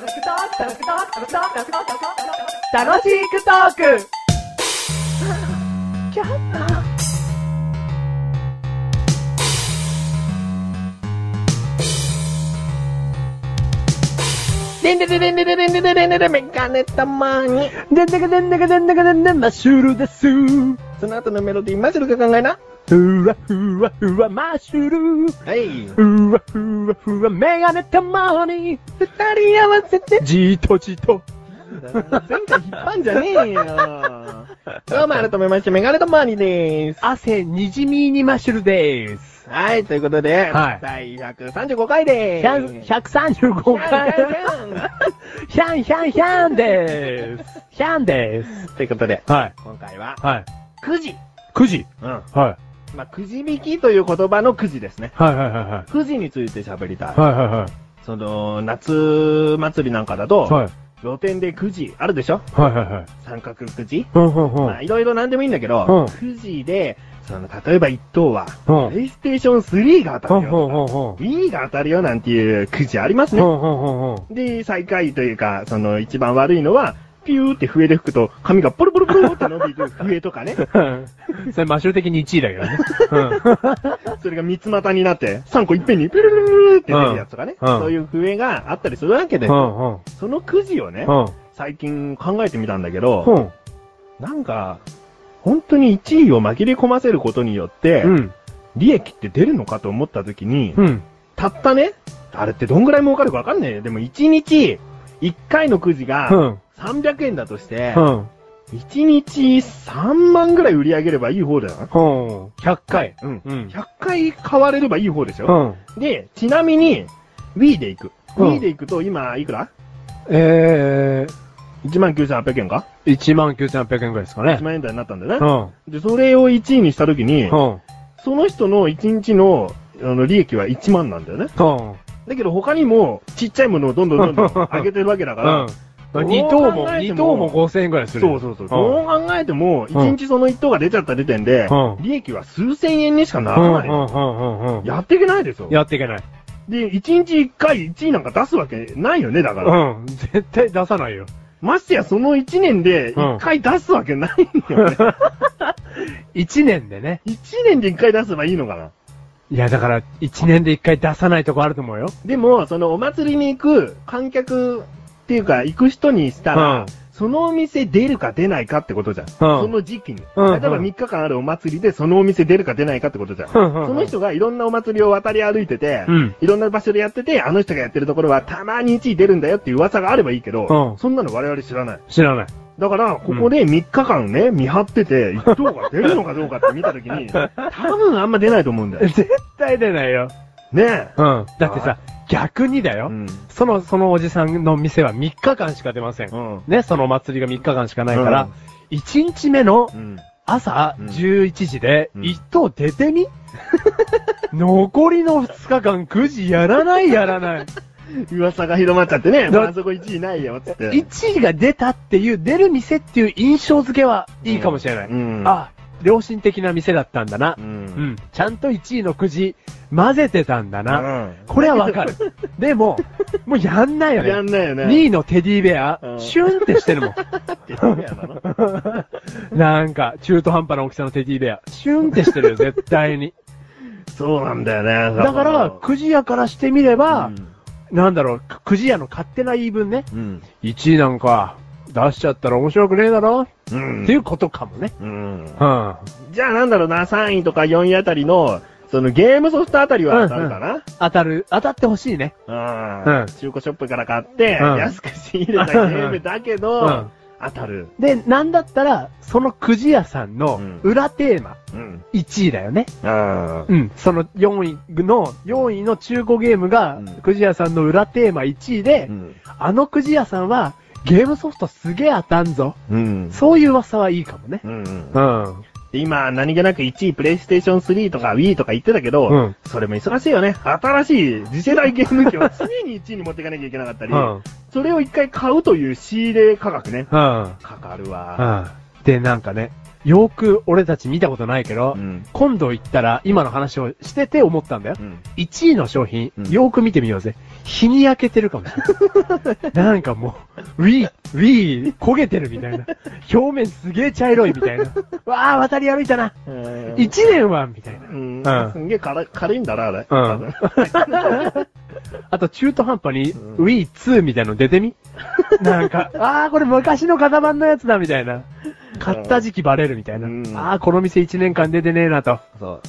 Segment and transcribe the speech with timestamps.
[0.00, 0.16] 楽し
[3.28, 3.82] くトーク
[14.82, 17.68] でんでででんでででんでででんででメガネたまに。
[17.92, 20.26] でんでかでんでかでんでかでんでマッシュルです。
[20.98, 22.58] その後のメロディー、マジルが考えな。
[22.90, 25.32] ふわふわふわマッシュル。
[25.46, 25.86] はい。
[25.86, 28.80] ふわふわふわメガネたまに。
[28.98, 30.18] 二人合わせて。
[30.24, 31.22] じーとじと。
[31.70, 33.64] 前回引っ張んじゃねえよ。
[34.86, 36.98] どうも改めまして、メガネとマーニーでーす。
[37.00, 39.48] 汗にじみにマッシュルです。
[39.48, 42.92] はい、ということで、はい第135回でーす。
[42.92, 44.12] 135回。
[45.46, 47.62] ヒャンヒャンヒャンでーす。
[47.70, 48.74] ヒャンでーす。
[48.74, 49.52] ということで、はい。
[49.62, 50.44] 今回は、はい。
[50.84, 51.14] 9時。
[51.54, 51.86] 9時。
[52.02, 52.22] うん。
[52.32, 52.69] はい。
[52.96, 55.12] まあ、くじ引きという言葉の9時ですね。
[55.14, 57.14] はいはいはいは9時について喋りたい。
[57.16, 57.20] い。
[57.20, 57.66] はいはいはい。
[58.04, 60.68] その、夏祭りなんかだと、はい。
[61.02, 62.42] 露店で9時あるでしょ？
[62.52, 63.06] はいはいはい。
[63.24, 64.06] 三角くじ？
[64.12, 64.66] うんうんうん。
[64.66, 71.14] まあ、いろいろなんでもいいんだけど、うん9時で、その、例えば1等は、うんプレイステーション3が当たうんうんるよとか、うんうん。
[71.46, 73.40] Wii が当たるよなんていうくじありますね。
[73.40, 74.34] うんうんうんうん。
[74.34, 80.54] で、最下位というか、その一番悪いのは、ピューって笛で吹くと、髪がポロポロポロって伸びる笛とかね。
[81.52, 82.78] それマッシュル的に1位だけどね。
[84.22, 87.56] それが三つ股になって、3個いっぺんにピュルルルルって出るやつとかね。
[87.60, 89.46] うんそういう笛があったりするわけで。
[89.46, 91.26] そのくじをね、うん。
[91.52, 93.24] 最近考えてみたんだけど、
[94.20, 94.24] うん。
[94.24, 94.78] なんか、
[95.42, 98.32] 本当に1位を紛れ込ませることによって、うん。
[98.76, 101.02] 利益って出るのかと思った時に、うん。
[101.36, 101.92] たったね、
[102.32, 103.82] あれってどんぐらい儲かるかわかんねえよ。
[103.82, 104.78] でも1日、
[105.20, 106.58] 1回のくじうがん。
[106.80, 108.28] 300円だとして、うん。
[108.72, 111.74] 1日3万ぐらい売り上げればいい方だよ。
[111.80, 112.64] うん。
[112.64, 113.16] 100回。
[113.22, 113.42] うん。
[113.44, 113.66] うん。
[113.68, 116.00] 100回買われればいい方でしょ、うん。
[116.00, 117.06] で、ちなみに、
[117.56, 118.12] Wii で行く。
[118.36, 119.68] うん Wii で行くと今、いくら？
[120.28, 121.26] え
[121.86, 122.86] ?19,800 円か？
[123.06, 124.62] ー、1万9800円ぐらいですかね ?1。
[124.62, 125.96] 万円台になったんだようね。
[125.96, 126.00] ん。
[126.00, 127.80] で、それを1位にしたときに、うん。
[128.22, 131.46] その人の1日の、あの、利益は1万なんだよね。
[131.46, 131.94] うん。
[132.28, 135.68] だけど他にも、ちっちゃいものをどんどんどんどん 上げてるわけだから、うん。
[136.12, 138.20] 2等も、2等も5000円ぐらいする。
[138.20, 138.68] そうそうそう。
[138.68, 144.86] どう考えても、1日その1等が出ちゃった時点で、うん利益は数千円にしかならない。
[144.86, 145.68] やっていけないですよ。
[145.70, 146.22] やっていけない。
[146.68, 149.72] で、1日1回1位なんか出すわけないよね、だから。
[149.72, 150.06] うん。
[150.06, 151.26] 絶対出さないよ。
[151.60, 154.96] ましてやその1年で1回出すわけないんだよね。
[156.34, 157.20] 1年でね。
[157.26, 158.90] 1年で1回出せばいいのかな。
[159.52, 162.06] いや、だから、1年で1回出さないとこあると思うよ。
[162.24, 164.84] でも、そのお祭りに行く観客
[165.30, 169.28] っていうか、行く人にしたら、うんそのお店出るか出ないかってことじゃん。
[169.28, 170.22] その時期に。
[170.36, 173.50] うん例えば3日間あるお祭りでそのお店出るか出ないかってことじゃん。
[173.50, 182.00] その人がいろんなお祭りを渡り歩いてて、うんいろんな場所でやってて、あの人がやってるところはたまに1位出るんだよっていう噂があればいいけど、うんそんなの我々知らない。
[182.08, 182.46] 知らない。
[182.78, 187.48] だから、ここで3日間ね、見張ってて、1等が出るのかどうかって見たときに、多
[187.98, 189.08] 分あんま出ないと思うんだよ。
[189.08, 190.28] 絶対出ないよ。
[190.72, 191.08] ねえ。
[191.18, 191.46] うん。
[191.58, 191.98] だってさ、
[192.30, 193.08] 逆にだよ。
[193.08, 193.26] うん。
[193.48, 196.28] その、そのおじさんの店は3日間しか出ません。
[196.30, 196.62] うん。
[196.68, 198.48] ね、そのお祭りが3日間しかないから
[198.90, 200.16] うん、1日目のうん。
[200.46, 203.26] 朝うん11時でうん1等出てみ？
[204.52, 207.66] 残りの2日間9時やらないやらない。
[208.32, 210.90] 噂が広まっちゃってね、ああそこ1位ないよ、つって。
[210.90, 215.08] 1位が出たっていう、出る店っていう印象付けはいいかもしれない。
[215.08, 215.42] うん。
[215.46, 215.70] あ、
[216.02, 217.60] 良心的な店だったんだなう。。
[217.60, 218.16] うんん。
[218.32, 219.54] ちゃんと1位のくじ
[219.94, 221.00] 混ぜてたんだな。
[221.00, 222.14] うんこれはわかる。
[222.58, 222.98] でも、
[223.46, 224.28] もうやんないよね。
[224.28, 224.84] やんないよね。
[224.84, 227.14] 2位のテディベア、うんシュンってしてるもん。
[227.66, 229.04] テディベアなの？
[229.56, 231.60] なんか、中途半端な大きさのテディベア。
[231.68, 233.34] シュンってしてるよ、絶対に。
[234.16, 235.16] そうなんだよね。
[235.22, 237.46] だから、くじ屋からしてみれば、うん
[237.92, 240.04] なんだろう、くじ屋の勝手な言い分ね。
[240.12, 240.42] うん。
[240.62, 241.56] 1位なんか、
[241.92, 244.04] 出しちゃったら面白くねえだろ、うん。
[244.04, 244.92] っていうことかもね。
[245.00, 245.44] うん。
[245.44, 245.46] うん。
[246.32, 250.82] じゃあなんだろうな、3位とか4位あたりの、そのゲームソフトあたりは当たるかな？
[250.98, 252.34] 当たる、当たってほしいね。
[252.46, 253.04] うん。
[253.04, 257.10] うん中古ショップから買って、うん安く仕入れたゲームだけど、うん
[257.42, 257.88] 当たる。
[257.98, 262.04] で、なんだったら、そのくじ屋さんのうん裏テーマ、うん。
[262.12, 262.84] 1位だよね。
[263.02, 263.90] あうん。
[263.96, 269.34] その4位の、4位の中古ゲームがうん、くじ屋さんの裏テーマ1位で、うん。
[269.58, 270.74] あのくじ屋さんは、
[271.04, 272.74] ゲームソフトすげえ当たんぞ。
[272.90, 273.30] うん。
[273.32, 274.60] そういう噂はいいかもね。
[274.64, 274.84] うん。
[275.12, 275.64] うん。
[275.92, 280.54] で今、何気なく1位プレイステーション3とか Wii とか言ってたけど、うんそれも忙しいよね。
[280.62, 284.42] 新しい次世代ゲーム機を 常に1位に持っていかなきゃいけなかったり、うん。
[284.72, 287.00] それを一回買うという仕入れ価格ね。
[287.00, 287.06] うん。
[287.06, 288.66] かかるわ。
[288.98, 289.04] うん。
[289.04, 289.72] で、なんかね、
[290.04, 292.24] よく俺たち見たことないけど、うん。
[292.32, 294.96] 今度行ったら今の話をしてて思ったんだよ。
[294.98, 295.18] うん。
[295.36, 297.34] 1位の商品、うんよーく見てみようぜ。
[297.64, 298.82] 日に焼けてるかもしれ
[299.70, 299.72] ない。
[299.74, 300.36] なんかも
[300.78, 302.86] う、ウィー、ウィー、焦げてるみたいな。
[303.32, 304.84] 表面すげえ茶色いみたいな。
[305.26, 306.32] わあ、渡り歩いたな。
[306.46, 306.54] うん
[306.94, 308.08] 1年はみたいな。
[308.08, 308.42] うん。
[308.42, 310.06] うんすんげえ軽い軽いんだな、あれ。
[310.08, 310.54] うん
[312.30, 314.94] あと中途半端に、うんウィー2みたいの出てみ
[315.60, 318.42] なんか、あーこれ昔の型番のやつだみたいな。
[319.00, 320.28] 買った時期バレるみたいな。
[320.28, 322.38] うんあーこの店1年間出てねえなと。
[322.58, 322.80] そう。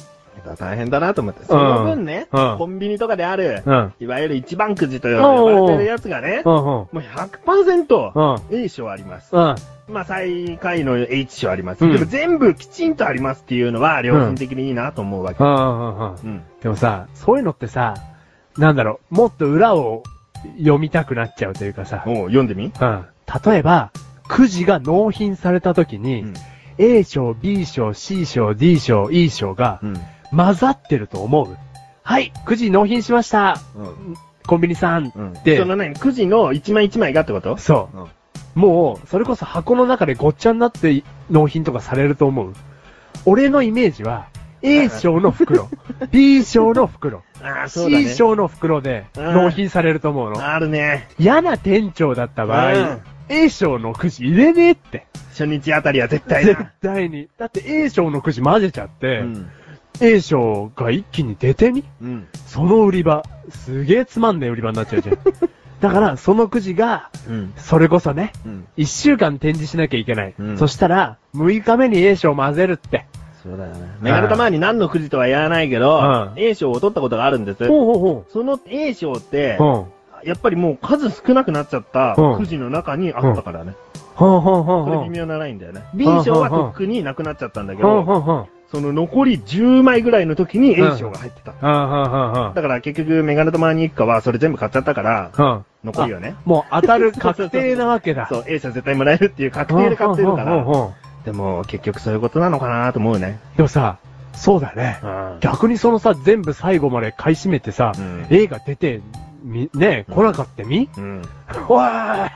[0.58, 1.44] 大変だなと思って。
[1.44, 3.94] その分ね、うんコンビニとかである、うん。
[4.00, 6.62] いわゆる一番くじと呼ばれてるやつがね、うんうん。
[6.64, 8.62] もう100%うん。
[8.64, 9.34] A 賞あります。
[9.34, 9.54] うん。
[9.88, 11.84] まあ最下位の H 賞あります。
[11.84, 15.44] うんでも全部きちんとありますっていうのは良心的にいいなと思うわけ。
[15.44, 16.42] うん。
[16.60, 17.94] でもさ、そういうのってさ、
[18.58, 20.02] なんだろう、もっと裏を
[20.58, 23.04] 読みたくなっちゃうというかさ、おう読んでみうん。
[23.44, 23.90] 例えば、
[24.32, 26.34] くじが納品された時に、うん。
[26.78, 30.00] A 賞、B 賞、C 賞、D 賞、E 賞がうん。
[30.34, 31.54] 混ざってると思う
[32.02, 33.58] はい、くじ納品しました。
[34.46, 35.12] コンビニさん。
[35.14, 35.32] うん。
[35.44, 35.94] でその何？
[35.94, 37.58] くじの一枚一枚がってこと？
[37.58, 37.98] そう。
[37.98, 38.08] うん。
[38.54, 42.54] もう、それこそ箱の中でごっちゃになって納品とかされると思う。
[43.26, 44.28] 俺のイメージは、
[44.62, 45.68] A 賞の袋、
[46.10, 48.08] B 賞の袋、ああ、そうだね。
[48.08, 50.46] C 賞の袋でうん納品されると思うの。
[50.46, 51.08] あるね。
[51.18, 55.06] 嫌な店長だった場合、うん A 賞のくじ入れねえって。
[55.30, 56.72] 初日あたりは絶対絶だ。
[56.82, 57.28] 対に。
[57.38, 59.50] だって A 賞のくじ混ぜちゃって、うん。
[60.00, 61.84] A 賞が一気に出てみ？
[62.02, 62.26] うん。
[62.46, 65.18] その売り場、すげえつまんねえ売り場になっちゃうじゃん。
[65.80, 67.52] だから、そのくじが、うん。
[67.56, 68.66] それこそね、うん。
[68.76, 70.34] 一週間展示しなきゃいけない。
[70.38, 73.06] うんそしたら、6日目に A 賞混ぜるって。
[73.42, 73.88] そうだよね。
[74.00, 77.66] メガネたまに何のくじとは言わないけど、うん A 賞を取ったことがあるんです。
[77.66, 80.01] ほうほその A 賞ってう、ほう。
[80.24, 83.74] やっぱりもう数少なくなっちゃったうんくじの中にあったからね。
[84.14, 84.96] ほうほうほうほう。
[84.96, 85.82] これ微妙なラインだよね。
[85.94, 88.48] ん B 賞はとっくになくなっちゃったんだけど。
[88.72, 91.52] その残り10枚ぐらいの時に A 賞が入ってた。
[91.52, 95.64] だから結局メガネたまに一家はそれ全部買っちゃったから。
[95.84, 96.36] 残りよね。
[96.46, 98.28] もう当たる確定なわけだ。
[98.32, 100.64] そう、A 賞絶対もらえるっていう確定で買ってるから。
[101.26, 103.38] でも結局そういうことなのかなと思うね。
[103.54, 103.98] うでもさ、
[104.32, 104.98] そうだね。
[105.02, 109.02] うん逆にそのさ、全部最後まで買い占めてさ、うん映画出て、
[109.42, 111.22] み、ね来なかったみ、うん。
[111.68, 112.30] おーい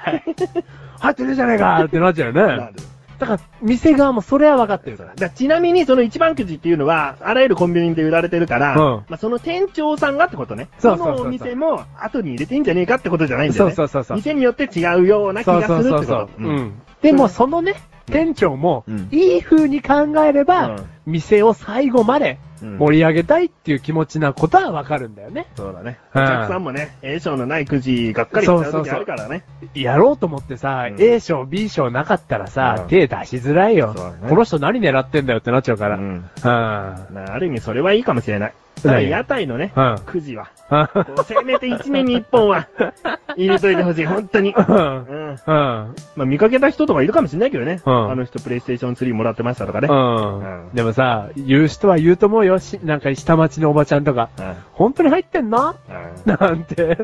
[0.99, 2.71] 入ってるじゃねえかってなっちゃうよね。
[3.19, 5.15] だから、店側もそれは分かってるから。
[5.15, 10.69] だちなみにその一番くじっていうのは、あらゆるコンビニで売られてるから、うんまあその店長さんがってことね。
[10.79, 13.75] そうそうそうそうのお店も後に入れてんじゃねえかってことじゃないんだよね。
[13.75, 14.17] そうそうそうそう。
[14.19, 16.29] 店によって違うような気がするってこと。
[16.39, 16.43] う。
[16.43, 16.83] ん。
[17.01, 17.75] でも、そのね、
[18.07, 20.77] 店長もうん、いい風に考えれば、うん
[21.07, 25.47] 店を最後までうん盛り上げたいっていう気持ちなことはわかるんだよね。
[25.57, 25.99] そうだね。
[26.15, 29.45] うんお客さんもね、A 賞のないくじがっかりしちゃう時あるからね。
[29.75, 33.95] やろうと思ってさ、うん A 賞、B 賞なかったらさ、うん手出しづらいよ、
[34.29, 35.97] この人何狙ってんだよってなっちゃうから。
[35.97, 36.31] ううん。
[36.45, 38.55] ある意味それはいいかもしれない。
[38.83, 42.69] ただ何屋台のね、うんくじは、こうせめて1年に1本は
[43.37, 44.55] 入れといてほしい、本当に。
[44.55, 44.65] うん。
[44.67, 45.31] うん。
[45.31, 45.37] うん。
[45.47, 47.81] まあ見かけた人とかいるかもしれないけどね。
[47.85, 49.89] うんあの人プレイステーション3もらってましたとかね。
[49.91, 50.39] うん。
[50.39, 52.59] うんでもさ、言う人は言うと思うよ。
[52.59, 54.29] しなんか下町のおばちゃんとか。
[54.39, 55.75] うん本当に入ってんの？
[56.27, 56.99] うんなんて。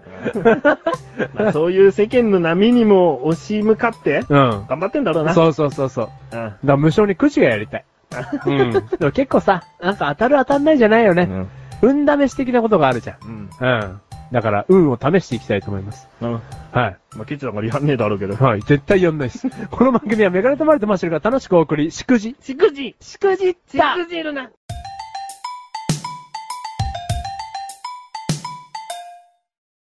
[1.34, 4.66] まあ、そういう世間の波にも押し向かって、うん。
[4.68, 5.32] 頑張ってんだろうな。
[5.34, 6.08] そうそうそうそう。
[6.32, 6.38] うん。
[6.38, 7.84] だから無償にくじがやりたい。
[8.46, 8.72] うん。
[8.72, 11.28] でも結構さ、なんか当たる当たんないじゃないよね。
[11.30, 11.48] うん。
[11.82, 13.18] 運試し的なことがあるじゃん。
[13.24, 13.50] うん。
[13.60, 14.00] うん。
[14.32, 16.08] だから、運を試していきたいと思います。
[16.22, 16.32] うん。
[16.32, 16.42] はい。
[17.16, 18.34] まあ、ケチだからやんねえだろうけど。
[18.36, 18.60] はい。
[18.62, 19.50] 絶対やんないです。
[19.70, 22.34] この番組はメガネとマリとマッシュルが楽しくお送り、祝辞。
[22.40, 24.50] しくじ祝辞しくじるな